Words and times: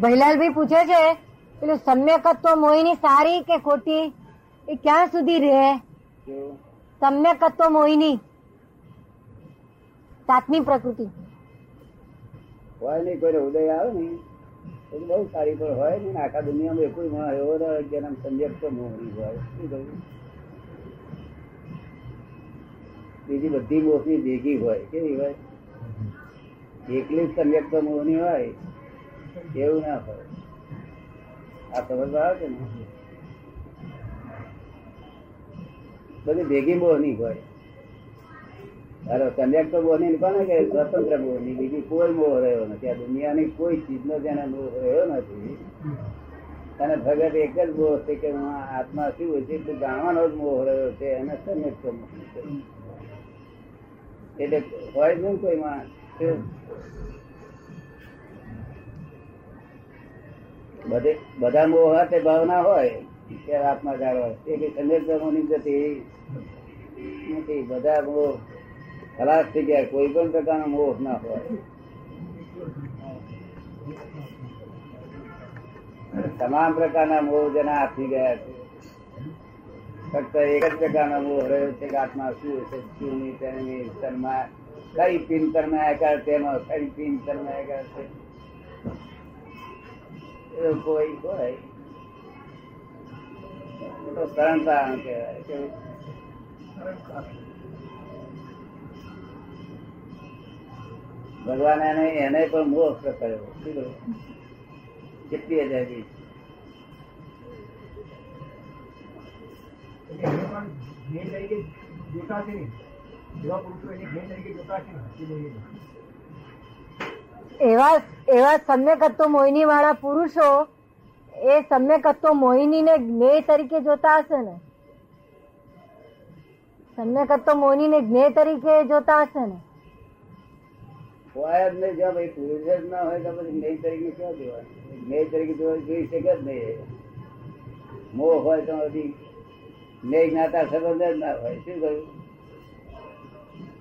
ભૈલાલભાઈ 0.00 0.48
પૂછે 0.48 0.84
છે 0.84 1.14
પેલું 1.60 1.76
સમ્યકત્વ 1.76 2.58
મોહિની 2.58 2.94
સારી 2.94 3.40
કે 3.40 3.58
ખોટી? 3.58 4.12
એ 4.68 4.74
ક્યાં 4.74 5.06
સુધી 5.06 5.38
રહે? 5.38 5.76
સમ્યકત્વ 7.00 7.70
મોહિની. 7.70 8.16
સાતમી 10.26 10.60
પ્રકૃતિ. 10.60 11.06
હોય 12.80 13.02
નહીં 13.02 13.20
કોઈ 13.20 13.32
ઉદય 13.32 13.68
આવે 13.68 13.92
ને 13.92 14.18
એ 14.92 14.98
બહુ 14.98 15.28
સારી 15.32 15.54
પણ 15.54 15.74
હોય 15.74 15.98
ને 15.98 16.20
આખા 16.20 16.40
દુનિયામાં 16.40 16.94
કોઈ 16.94 17.08
માણસ 17.08 17.34
એવો 17.34 17.56
રહે 17.56 17.82
કે 17.82 18.00
નામ 18.00 18.14
સંજોગ 18.14 18.52
તો 18.60 18.70
મોહરી 18.70 19.12
હોય. 19.16 19.36
શું 19.36 19.70
કહ્યું? 19.70 20.02
બીજી 23.28 23.48
બધી 23.48 23.82
મોસમી 23.82 24.16
ભેગી 24.16 24.56
હોય 24.56 24.78
કેવી 24.78 25.16
હોય? 25.16 25.34
એકલી 26.90 27.26
જ 27.26 27.36
સંજોગ 27.36 27.70
તો 27.70 27.80
મોહની 27.80 28.14
હોય. 28.14 28.50
એવું 29.56 29.82
ના 29.82 29.98
પડે. 29.98 30.24
આ 31.76 31.80
સમજ 31.80 32.14
આવે 32.14 32.38
છે 32.38 32.48
ને. 32.48 32.56
બધી 36.24 36.44
ભેગી 36.44 36.74
મોહની 36.74 37.14
હોય. 37.14 37.36
અરે 39.10 39.30
કન્યાક 39.30 39.70
તો 39.70 39.82
મોહની 39.82 40.16
કોને 40.16 40.44
કે 40.44 40.70
સ્વતંત્ર 40.70 41.18
મોહની 41.18 41.52
બીજી 41.52 41.80
કોઈ 41.80 42.12
મોહ 42.12 42.40
રહ્યો 42.40 42.66
નથી. 42.66 42.88
આ 42.88 42.92
દુનિયાની 42.92 43.44
કોઈ 43.44 43.76
ચીજનો 43.76 44.18
જેને 44.18 44.46
મોહ 44.46 44.84
રહ્યો 44.84 45.06
નથી. 45.06 45.58
અને 46.80 46.96
ભગત 46.96 47.34
એક 47.34 47.58
જ 47.58 47.70
મોહ 47.70 47.98
છે 47.98 48.14
કે 48.14 48.30
હું 48.30 48.56
આત્મા 48.56 49.10
શું 49.10 49.42
છે? 49.42 49.54
એટલું 49.54 49.78
જાણવાનો 49.78 50.28
જ 50.28 50.34
મોહ 50.34 50.64
રહ્યો 50.64 50.92
છે, 50.92 51.04
એને 51.04 51.36
તો 51.36 51.98
એટલે 54.40 54.62
હોય 54.94 55.16
જ 55.16 55.24
નહીં 55.24 55.40
કોઈ 55.40 55.56
માણસ. 55.56 55.86
બધે 60.86 61.66
મોહ 61.66 62.04
તે 62.04 62.18
ભાવના 62.18 62.60
હોય, 62.60 63.02
કે 63.46 63.56
આત્મા 63.56 63.96
જાળવા. 63.96 64.28
એ 64.46 64.56
કઈ 64.56 64.70
સંદેશ 64.70 65.02
ધર્મોની 65.02 65.42
જતી 65.42 66.06
નથી. 67.30 67.62
બધા 67.62 68.00
મોહ 68.00 68.38
ખલાસ 69.18 69.44
થઈ 69.44 69.62
ગયા. 69.62 69.84
કોઈ 69.84 70.08
પણ 70.08 70.30
પ્રકારનો 70.30 70.66
મોહ 70.66 70.94
ના 71.00 71.14
હોય. 71.14 71.40
તમામ 76.38 76.72
પ્રકારના 76.72 77.20
મોહ 77.20 77.52
જેના 77.52 77.72
આપી 77.72 78.06
ગયા 78.06 78.36
છે. 78.36 78.52
ફક્ત 80.12 80.36
એક 80.36 80.64
જ 80.64 80.78
પ્રકારનો 80.78 81.20
મોહ 81.20 81.44
રહ્યો 81.48 81.72
છે 81.72 81.86
કે 81.88 81.96
આત્મા 81.96 82.30
શું 82.32 82.64
છે, 82.64 82.80
શું 82.80 83.20
નહીં, 83.20 83.38
તેની 83.38 83.90
તન્મા 84.00 84.44
કઈ 84.94 85.18
પિન 85.18 85.52
તન્માયાકાર 85.52 86.16
તેનો, 86.16 86.58
કઈ 86.58 86.86
પિન 86.86 87.18
તન્માયાકાર 87.18 87.82
છે? 87.82 88.04
એવું 88.04 88.21
કોઈ 90.84 91.16
હોય. 91.22 91.56
તો 94.04 94.14
તો 94.14 94.26
સરળતા 94.26 94.96
કહેવાય? 94.96 95.60
ભગવાન 101.46 101.82
એને 101.82 102.06
એને 102.08 102.46
પણ 102.46 102.68
મોક્ષ 102.68 103.04
કર્યો? 103.18 103.46
કેટલી 105.30 105.60
હજારી 105.60 106.04
જોતા 112.12 112.42
છે 112.42 112.52
નહીં? 112.52 112.72
એવા 113.44 113.58
પુરુષો 113.58 113.92
એને 113.92 114.04
ઘેર 114.04 114.24
તરીકે 114.28 114.54
જોતા 114.54 114.80
છે 114.80 114.92
ને 114.92 115.52
એવા 117.60 118.02
એવા 118.28 118.56
સમ્યકત્વ 118.56 119.28
મોહિની 119.28 119.64
વાળા 119.64 119.92
પુરુષો, 119.92 120.66
એ 121.36 121.62
સમ્યકત્વ 121.62 122.34
મોહિની 122.34 122.82
ને 122.82 122.98
જ્ઞેય 122.98 123.40
તરીકે 123.40 123.80
જોતા 123.80 124.18
હશે 124.18 124.42
ને? 124.42 124.54
સમ્યકત્વ 126.96 127.56
મોહિની 127.56 127.88
ને 127.88 128.00
જ્ઞેય 128.02 128.30
તરીકે 128.30 128.84
જોતા 128.84 129.22
હશે 129.22 129.46
ને? 129.46 129.56
હોય 131.34 131.70
જ 131.70 131.74
નહીં, 131.74 131.96
જો 131.96 132.12
ભાઈ 132.12 132.28
પુરુષ 132.28 132.64
જ 132.64 132.90
ના 132.90 133.04
હોય 133.04 133.20
તો 133.20 133.32
પછી 133.32 133.50
જ્ઞેય 133.50 133.76
તરીકે 133.76 134.16
શું 134.16 134.38
જોવાનું 134.38 135.04
જ્ઞેય 135.04 135.24
તરીકે 135.24 135.54
જોવા 135.54 135.76
જોઈ 135.76 136.06
શકે 136.06 136.20
જ 136.20 136.38
નહીં 136.44 136.78
મોહ 138.14 138.42
હોય 138.42 138.62
તો 138.62 138.72
હજી 138.76 139.14
જ્ઞેય 140.02 140.28
જ્ઞાતા 140.30 140.64
સંબંધ 140.64 141.02
જ 141.02 141.18
ના 141.18 141.32
હોય. 141.32 141.56
શું 141.64 141.80
કહ્યું? 141.80 142.06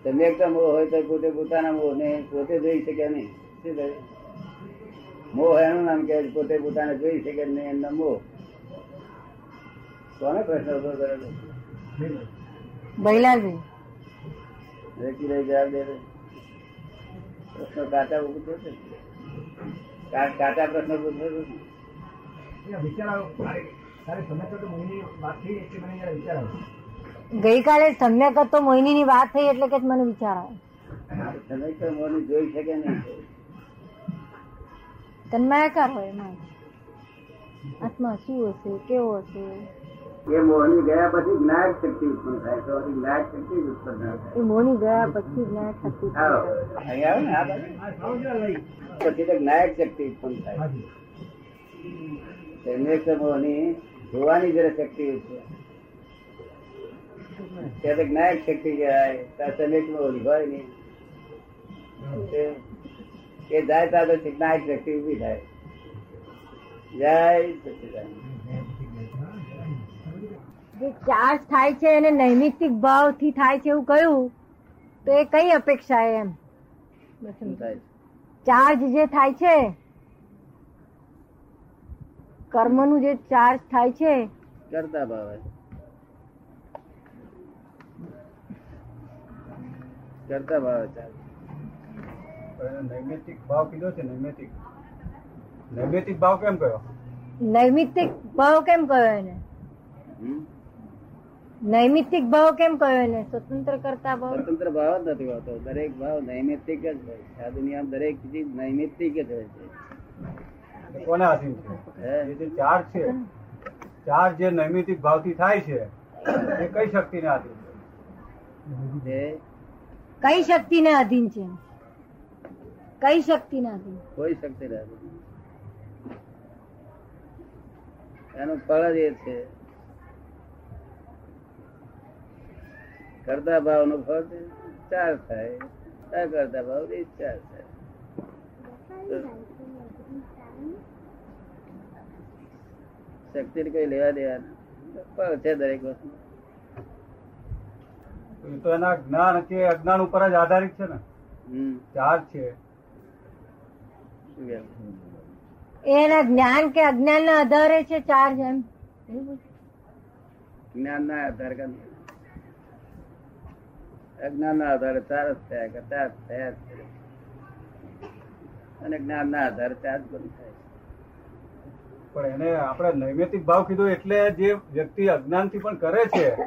સમ્યકતા 0.04 0.50
મોહ 0.50 0.72
હોય 0.72 0.86
તો 0.86 1.04
પોતે 1.04 1.31
પોતાના 1.31 1.72
મોહ 1.72 1.94
ને 1.98 2.24
પોતે 2.31 2.60
જોઈ 2.60 2.86
શકે 2.86 3.10
નહીં. 3.10 3.30
મોહ 5.34 5.56
એનું 5.60 5.86
નામ 5.86 6.02
કે 6.08 6.16
પોતે 6.34 6.56
પોતાને 6.60 6.94
જોઈ 7.00 7.22
શકે 7.24 7.44
નહીં 7.46 7.68
એમનો 7.72 7.90
મોહ. 7.94 8.18
કોને 10.20 10.40
પ્રશ્ન 10.44 10.70
ઊભો 10.72 10.92
કરેલો 10.94 11.28
બૈલાજી 13.00 13.58
રેકી 15.02 15.28
રહી 15.28 15.46
જવાબ 15.46 15.70
દે 15.72 15.82
દે. 15.84 15.96
પ્રશ્ન 17.54 17.86
કાચા 17.92 18.22
પૂછે 18.26 18.56
છે? 18.64 18.72
કાચા 20.12 20.68
પ્રશ્ન 20.68 20.98
પૂછે 21.04 21.28
છે? 21.30 21.42
એના 22.66 22.82
વિચાર 22.84 23.10
આવ્યો 23.10 23.32
તારે 23.38 23.62
તારે 24.06 24.22
સમય 24.28 24.46
તો 24.54 24.68
મોહિની 24.68 25.04
વાત 25.22 25.38
થઈ 25.44 25.58
એટલે 25.60 25.80
મને 25.86 26.12
વિચાર 26.12 26.38
આવ્યો 26.38 27.42
ગઈકાલે 27.44 27.88
સમ્યકત્વ 27.96 28.62
મોહિની 28.64 28.94
ની 28.94 29.08
વાત 29.08 29.30
થઈ 29.34 29.48
એટલે 29.48 29.68
કે 29.70 29.78
મને 29.86 30.06
વિચાર 30.06 30.38
આવ્યો 30.38 30.70
સમીક્ષા 31.48 31.92
મોહિની 31.94 32.28
જોઈ 32.30 32.52
શકે 32.54 32.76
નહીં. 32.76 33.21
તન્માયાકાર 35.31 35.92
હોય 35.92 36.08
એમાં? 36.08 36.34
આત્મા 37.86 38.16
શું 38.16 38.50
હશે? 38.50 38.78
કેવો 38.88 39.18
હશે? 39.18 39.68
એ 40.36 40.40
મોહની 40.42 40.81
ગયા 40.81 41.09
પછી 41.09 41.38
જ્ઞાન 41.38 41.72
શક્તિ 41.72 42.06
ઉત્પન્ન 42.06 42.40
થાય 42.40 42.59
તો 42.59 42.92
જ્ઞાન 42.92 43.24
શક્તિ 43.24 43.56
ઉત્પન્ન 43.56 44.16
થાય 44.16 44.40
એ 44.40 44.42
મોહની 44.42 44.78
ગયા 44.78 45.06
પછી 45.06 45.46
જ્ઞાન 45.46 45.72
શક્તિ 45.72 46.08
પછી 49.06 49.24
તો 49.24 49.40
જ્ઞાયક 49.40 49.78
શક્તિ 49.78 50.09
ઉત્પન્ન 50.09 50.34
થાય 50.34 50.69
સમ્યક 52.66 53.09
મોહની 53.09 53.74
જોવાની 54.12 54.52
જરા 54.52 54.69
શક્તિ 54.69 55.19
છે. 55.19 55.40
ત્યાં 57.81 57.98
તો 57.98 58.03
જ્ઞાયક 58.03 58.40
શક્તિ 58.40 58.72
કહેવાય. 58.72 59.25
ત્યાં 59.38 59.58
સમ્યક 59.58 59.90
મોહની 59.90 60.19
હોય 60.19 60.46
નહીં. 60.46 60.72
એ- 63.51 63.63
જાય 63.63 63.88
ત્યાં 63.89 64.07
તો 64.09 64.31
જ્ઞાયક 64.31 64.63
શક્તિ 64.67 64.91
ઊભી 64.94 65.19
થાય 65.19 65.39
જય. 66.94 67.16
જે 70.75 70.89
ચાર્જ 71.06 71.41
થાય 71.47 71.73
છે 71.75 71.89
એને 71.94 72.12
નૈમિતિક 72.13 72.73
ભાવથી 72.81 73.31
થાય 73.34 73.59
છે 73.59 73.69
એવું 73.69 73.85
કહ્યું 73.85 74.31
તો 75.06 75.12
એ 75.13 75.25
કઈ 75.28 75.51
અપેક્ષા 75.51 76.03
એમ? 76.16 76.29
ચાર્જ 78.47 78.81
જે 78.89 79.07
થાય 79.09 79.34
છે 79.35 79.56
કર્મનું 82.51 83.01
જે 83.01 83.16
ચાર્જ 83.29 83.62
થાય 83.72 83.91
છે 83.94 84.13
કરતા 84.72 85.06
ભાવે 85.06 85.38
કરતા 90.28 90.59
ભાવે 90.59 90.88
ચાલે 90.95 91.21
પણ 92.62 92.80
એને 92.80 92.88
નૈમિતિક 92.94 93.38
ભાવ 93.50 93.68
કીધો 93.68 93.92
છે 93.92 94.04
નૈમિતિક. 94.08 94.50
નૈમિતિક 95.76 96.18
ભાવ 96.20 96.36
કેમ 96.42 96.58
કયો? 96.58 96.82
નૈમિતિક 97.42 98.10
ભાવ 98.36 98.58
કેમ 98.64 98.86
કયો 98.88 99.06
એને? 99.14 99.36
નૈમિતિક 101.76 102.26
ભાવ 102.26 102.50
કેમ 102.56 102.78
કયો 102.78 103.00
એને? 103.06 103.22
સ્વતંત્ર 103.32 103.78
કરતા 103.78 104.16
ભાવ? 104.16 104.36
સ્વતંત્ર 104.36 104.70
ભાવ 104.70 104.94
જ 104.98 105.10
નથી 105.10 105.30
હોતો 105.32 105.58
દરેક 105.70 105.98
ભાવ 106.00 106.18
નૈમિતિક 106.24 106.82
જ 106.82 106.96
હોય. 107.08 107.24
છે 107.38 107.44
આ 107.46 107.50
દુનિયામાં 107.50 107.92
દરેક 107.96 108.16
ચીજ 108.26 108.48
નૈમિતિક 108.56 109.14
જ 109.14 109.30
હોય 109.32 109.48
છે. 109.56 111.06
કોને 111.06 111.25
આધીન 111.25 111.54
છે? 111.54 112.36
જે 112.40 112.52
ચાર્જ 112.62 112.86
છે. 112.94 113.04
ચાર 114.06 114.30
જે 114.36 114.52
નૈમિતિક 114.52 115.02
ભાવથી 115.02 115.34
થાય 115.34 115.62
છે 115.62 115.80
એ 116.60 116.68
કઈ 116.74 116.90
શક્તિને 116.92 117.28
આધીન 117.28 117.57
છે? 119.04 119.19
કઈ 120.22 120.42
શક્તિને 120.44 120.92
અધીન 120.94 121.30
છે? 121.30 121.46
કઈ 123.01 123.21
શક્તિને 123.21 123.71
નથી. 123.71 124.00
કોઈ 124.15 124.33
શક્તિ 124.33 124.68
નથી. 124.68 125.19
એનું 128.36 128.57
ફળ 128.57 128.94
જ 128.94 128.95
એ 128.95 129.13
છે. 129.13 129.45
કરતા 133.25 133.59
ભાવનું 133.59 134.03
ફળ 134.03 134.21
ચાર 134.92 135.18
થાય. 135.18 135.57
કરતા 136.09 136.62
ભાવ 136.62 136.86
ચાર 137.19 137.38
થાય. 137.38 137.63
શક્તિ 143.33 143.63
કઈ 143.63 143.86
લેવા 143.86 144.12
દેવા 144.12 144.33
નથી. 144.33 144.56
ફળ 145.18 145.38
છે 145.38 145.56
દરેક 145.56 145.83
વસ્તુ. 145.83 146.09
તો 148.59 148.74
એના 148.74 148.95
જ્ઞાન 148.95 149.42
કે 149.42 149.63
અજ્ઞાન 149.63 150.01
ઉપર 150.01 150.30
જ 150.30 150.33
આધારિત 150.33 150.71
છે 150.71 150.83
ને? 150.83 150.95
હમ. 151.47 151.80
ચાર્જ 151.94 152.24
છે? 152.24 152.70
એના 155.83 156.22
જ્ઞાન 156.22 156.69
કે 156.69 156.81
અજ્ઞાન 156.86 157.24
ના 157.24 157.39
આધારે 157.39 157.83
છે 157.83 158.00
ચાર્જ 158.00 158.39
એમ 158.39 158.57
જ્ઞાન 160.75 161.04
ના 161.04 161.22
આધાર 161.28 161.51
અજ્ઞાન 164.25 164.57
ના 164.57 164.66
આધારે 164.66 165.01
ચાર્જ 165.01 165.38
થયા 165.50 165.68
કે 165.68 165.81
ચાર્જ 165.89 166.12
થયા 166.28 166.51
છે. 166.51 166.86
અને 168.86 168.98
જ્ઞાન 169.00 169.28
ના 169.28 169.45
આધારે 169.45 169.74
ચાર્જ 169.74 170.04
બંધ 170.12 170.31
થાય. 170.38 170.54
પણ 172.13 172.25
એને 172.25 172.56
આપણે 172.56 172.92
નૈમિતિક 172.94 173.45
ભાવ 173.45 173.63
કીધો 173.63 173.88
એટલે 173.88 174.31
જે 174.31 174.54
વ્યક્તિ 174.74 175.07
અજ્ઞાનથી 175.07 175.60
પણ 175.60 175.75
કરે 175.75 176.06
છે 176.06 176.38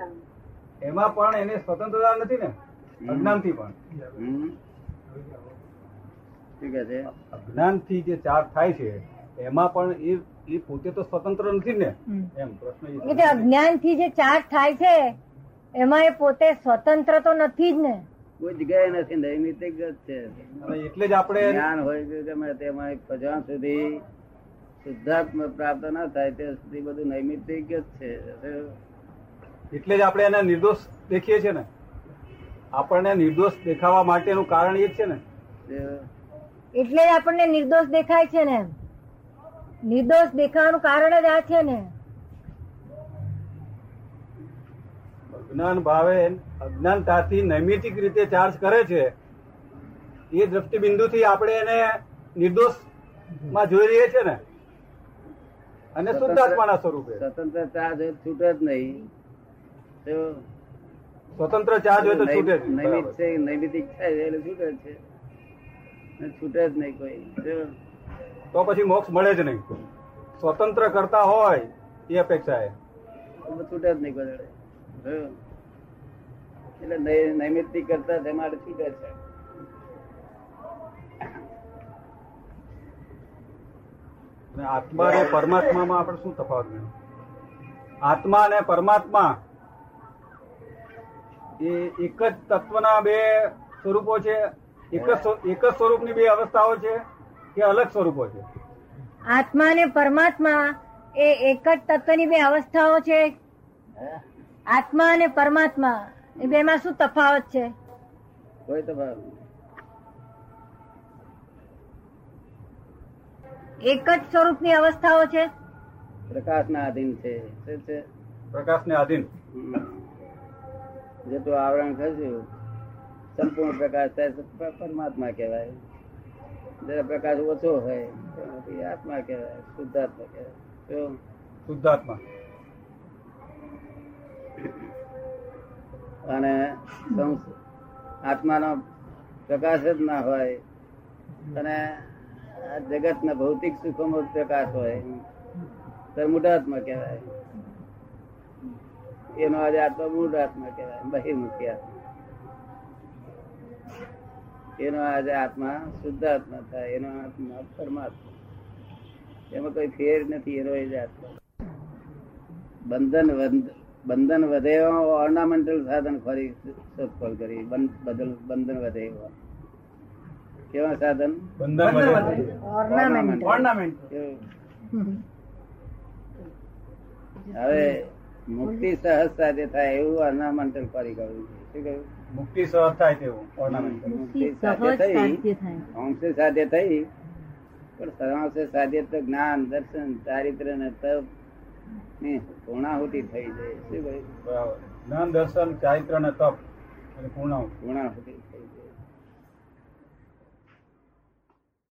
એમાં 0.83 1.15
પણ 1.15 1.35
એને 1.35 1.57
સ્વતંત્રતા 1.57 2.17
નથી 2.17 2.37
ને? 2.37 2.51
અજ્ઞાનથી 3.09 3.53
પણ? 3.53 3.73
શું 6.61 6.73
કે 6.73 6.85
છે? 6.85 6.99
અજ્ઞાનથી 7.33 8.03
જે 8.07 8.17
ચાર 8.29 8.43
થાય 8.55 8.73
છે 8.73 8.91
એમાં 9.49 9.73
પણ 9.75 9.93
એ 10.13 10.17
એ 10.49 10.59
પોતે 10.59 10.89
તો 10.97 11.03
સ્વતંત્ર 11.03 11.53
નથી 11.53 11.77
ને. 11.83 11.91
એમ 12.37 12.51
પ્રશ્ન 12.63 13.15
જે 13.21 13.29
અજ્ઞાનથી 13.29 13.97
જે 14.01 14.09
ચાર્જ 14.19 14.43
થાય 14.51 14.75
છે 14.83 14.95
એમાં 15.75 16.05
એ 16.09 16.11
પોતે 16.19 16.49
સ્વતંત્ર 16.55 17.21
તો 17.27 17.33
નથી 17.35 17.73
જ 17.73 17.77
ને. 17.87 17.95
કોઈ 18.41 18.55
જગ્યાએ 18.55 18.91
નથી 18.91 19.21
નૈમિતિક 19.27 19.77
જ 19.79 19.93
છે. 20.07 20.19
એટલે 20.87 21.09
જ 21.09 21.13
આપણે 21.13 21.45
જ્ઞાન 21.51 21.85
હોય 21.89 22.05
કે 22.11 22.23
ગમે 22.23 22.55
તેમાં 22.63 22.91
જ્યાં 23.21 23.43
સુધી 23.51 24.01
શુદ્ધાત્મ 24.85 25.45
પ્રાપ્ત 25.59 25.85
ના 25.99 26.09
થાય 26.17 26.33
ત્યાં 26.41 26.57
સુધી 26.63 26.85
બધું 26.89 27.09
નૈમિતિક 27.09 27.69
જ 27.69 27.83
છે. 27.99 28.11
એટલે 29.73 29.95
જ 29.99 30.01
આપણે 30.01 30.25
એના 30.31 30.43
નિર્દોષ 30.43 30.89
દેખીએ 31.11 31.39
છીએ 31.45 31.53
ને. 31.53 31.65
આપણને 32.73 33.15
નિર્દોષ 33.23 33.63
દેખાવા 33.65 34.05
માટેનું 34.11 34.51
કારણ 34.53 34.77
એ 34.77 34.89
જ 34.89 34.91
છે 34.99 35.07
ને. 35.13 35.19
એટલે 36.83 37.03
આપણને 37.17 37.47
નિર્દોષ 37.57 37.91
દેખાય 37.97 38.31
છે 38.33 38.45
ને 38.45 38.61
નિર્દોષ 39.91 40.31
દેખાવાનું 40.39 40.83
કારણ 40.87 41.15
જ 41.25 41.29
આ 41.33 41.43
છે 41.51 41.61
ને. 41.69 41.77
અજ્ઞાન 45.41 45.83
ભાવે 45.89 46.17
અજ્ઞાનતાથી 46.67 47.43
નૈમિતિક 47.53 48.01
રીતે 48.07 48.23
ચાર્જ 48.35 48.55
કરે 48.65 48.81
છે. 48.91 49.05
એ 50.33 50.47
દ્રષ્ટિબિંદુથી 50.47 51.25
આપણે 51.25 51.55
એને 51.61 51.79
નિર્દોષમાં 52.37 53.71
જોઈ 53.75 53.89
રહીએ 53.93 54.09
છીએ 54.09 54.25
ને. 54.25 54.37
અને 55.95 56.11
શુદ્ધાત્માના 56.19 56.79
સ્વરૂપે. 56.83 57.13
સ્વતંત્ર 57.23 57.67
ચાર્જ 57.79 58.05
છૂટે 58.27 58.47
જ 58.53 58.59
નહીં. 58.63 59.01
તો 60.05 60.17
સ્વતંત્ર 61.39 61.81
ચાર્જ 61.89 62.05
હોય 62.07 62.21
તો 62.23 62.27
છૂટે 62.35 62.55
નૈમિત 62.79 63.07
છે 63.19 63.27
નૈમિતિક 63.49 63.99
થાય 63.99 64.29
એટલે 64.29 64.41
છૂટે 64.47 64.67
જ 64.73 64.77
છે. 64.85 65.14
છૂટે 66.23 66.71
જ 66.71 66.79
નહીં 66.79 66.99
કોઈ. 66.99 67.19
તો 68.53 68.65
પછી 68.65 68.83
મોક્ષ 68.83 69.11
મળે 69.11 69.35
જ 69.35 69.41
નહીં. 69.41 69.59
સ્વતંત્ર 70.41 70.89
કરતા 70.89 71.23
હોય 71.23 71.61
એ 72.11 72.17
અપેક્ષા 72.17 72.67
છૂટે 73.65 73.95
જ 73.95 74.03
નહીં 74.03 74.15
કોઈ 74.15 74.25
એટલે 76.83 76.99
નૈ- 76.99 77.33
નૈમિતિક 77.33 77.89
કરતા 77.89 78.19
તેમાં 78.19 78.51
છૂટે 78.51 78.91
છે. 78.91 79.25
અને 84.55 84.65
આત્મા 84.65 85.05
અને 85.05 85.27
પરમાત્મામાં 85.31 85.99
આપણે 85.99 86.17
શું 86.17 86.37
તફાવત 86.37 86.67
ગણ્યો? 86.67 86.87
આત્મા 88.03 88.39
અને 88.39 88.61
પરમાત્મા 88.61 89.43
એ 91.61 91.71
એક 91.89 92.23
જ 92.23 92.35
તત્વના 92.49 93.01
બે 93.01 93.49
સ્વરૂપો 93.83 94.19
છે. 94.19 94.64
એક 94.93 95.11
જ 95.11 95.15
સ્વરૂપ 95.23 95.47
એક 95.47 95.65
જ 95.65 95.69
સ્વરૂપની 95.77 96.13
બે 96.13 96.27
અવસ્થાઓ 96.27 96.77
છે 96.77 96.99
કે 97.55 97.63
અલગ 97.63 97.89
સ્વરૂપો 97.89 98.27
છે? 98.27 98.43
આત્મા 99.29 99.71
અને 99.71 99.85
પરમાત્મા 99.87 100.75
એ 101.17 101.29
એક 101.51 101.69
જ 101.69 101.81
તત્વની 101.89 102.27
બે 102.27 102.41
અવસ્થાઓ 102.41 102.99
છે. 102.99 103.37
આત્મા 104.67 105.13
અને 105.13 105.27
પરમાત્મા 105.27 106.11
એ 106.43 106.47
બેમાં 106.47 106.79
શું 106.79 106.95
તફાવત 106.95 107.43
છે? 107.43 107.73
કોઈ 108.67 108.83
તફાવત 108.83 109.19
એક 113.83 114.11
જ 114.11 114.21
સ્વરૂપની 114.33 114.73
અવસ્થાઓ 114.73 115.25
છે? 115.25 115.47
પ્રકાશના 116.29 116.81
આધીન 116.81 117.15
છે. 117.17 117.35
પ્રકાશ 118.53 118.87
ને 118.87 118.95
આધીન. 118.95 119.25
જેટલું 121.31 121.67
આવરણ 121.67 121.95
થશે 121.95 122.29
સંપૂર્ણ 123.37 123.79
પ્રકાશ 123.79 124.11
થાય 124.11 124.31
પરમાત્મા 124.79 125.31
કહેવાય. 125.37 125.71
જરા 126.87 127.03
પ્રકાશ 127.03 127.39
ઓછો 127.39 127.81
હોય 127.81 128.07
આત્મા 128.85 129.21
કહેવાય 129.21 129.55
શુદ્ધાત્મા 129.77 130.25
કહેવાય. 130.33 131.07
શુદ્ધાત્મા. 131.67 132.19
અને 136.29 136.53
આત્માનો 138.25 138.75
પ્રકાશ 139.47 139.81
જ 139.81 140.01
ના 140.01 140.21
હોય 140.21 140.57
અને 141.57 141.77
આ 142.75 142.79
જગતના 142.91 143.35
ભૌતિક 143.35 143.75
સુખોમાં 143.83 144.33
પ્રકાશ 144.33 144.69
હોય 144.75 145.03
તો 146.15 146.29
મૂઢાત્મા 146.29 146.79
કહેવાય. 146.79 147.19
એનો 149.39 149.59
આજે 149.59 149.79
આત્મા 149.79 150.07
મૂળ 150.07 150.37
આત્મા 150.37 150.69
કહેવાય 150.77 151.03
બહિર્મુખી 151.05 151.69
આત્મા. 151.69 151.94
એનો 154.81 155.03
આજે 155.03 155.33
આત્મા 155.33 155.79
શુદ્ધ 156.03 156.25
આત્મા 156.25 156.59
થાય 156.71 156.89
એનો 156.91 157.09
આત્મા 157.09 157.55
પરમાત્મા. 157.77 158.33
એમાં 159.53 159.73
કોઈ 159.73 159.87
ફેર 159.87 160.27
નથી 160.29 160.57
એનો 160.57 160.71
એ 160.71 160.87
જ 160.87 160.95
આત્મા. 160.95 161.29
બંધન 162.87 163.63
બંધન 164.05 164.45
વધે 164.45 164.81
ઓર્નામેન્ટલ 164.83 165.85
સાધન 165.85 166.19
ફરી 166.19 166.49
શોધખોળ 166.97 167.35
કરી 167.35 167.63
બદલ- 168.05 168.37
બંધન 168.47 168.79
વધે 168.79 169.01
એવા. 169.01 169.29
કેવા 170.73 170.95
સાધન? 170.95 171.33
બંધન 171.59 171.97
ઓર્નામેન્ટ 172.63 173.43
ઓર્નામેન્ટ 173.45 173.99
હવે 177.55 178.05
મુક્તિ 178.49 178.97
સહજ 178.97 179.31
સાથે 179.37 179.67
થાય 179.67 179.95
એવું 179.95 180.19
ઓર્નામેન્ટલ 180.19 180.87
ફરી 180.87 181.15
કરવું 181.15 181.45
શું 181.45 181.85
કહ્યું? 181.85 182.05
મુક્તિ 182.35 182.67
સહજ 182.67 182.95
થાય 182.95 183.15
તેવું 183.15 183.47
ઓર્નામેન્ટ 183.59 184.09
મુક્તિ 184.09 184.53
સાધ્ય 184.53 184.97
થઈ 184.97 185.15
અંશે 185.97 186.33
સાધ્ય 186.33 186.67
થઈ 186.67 187.07
પણ 187.99 188.09
સર્વાંશે 188.09 188.67
સાધ્ય 188.67 189.03
તો 189.03 189.21
જ્ઞાન 189.21 189.65
દર્શન 189.65 190.19
ચારિત્ર 190.19 190.77
ને 190.77 190.91
તપની 190.91 192.39
પૂર્ણાહુતિ 192.39 193.23
થઈ 193.23 193.45
જાય. 193.45 193.75
શું 193.75 194.05
ભાઈ 194.05 194.23
બરાબર. 194.45 194.77
જ્ઞાન 195.09 195.33
દર્શન 195.33 195.75
ચારિત્ર 195.75 196.21
ને 196.21 196.31
તપ 196.31 196.55
અને 197.19 197.29
પૂર્ણાહુતિ. 197.29 197.87
પૂર્ણાહુતિ. 197.87 198.33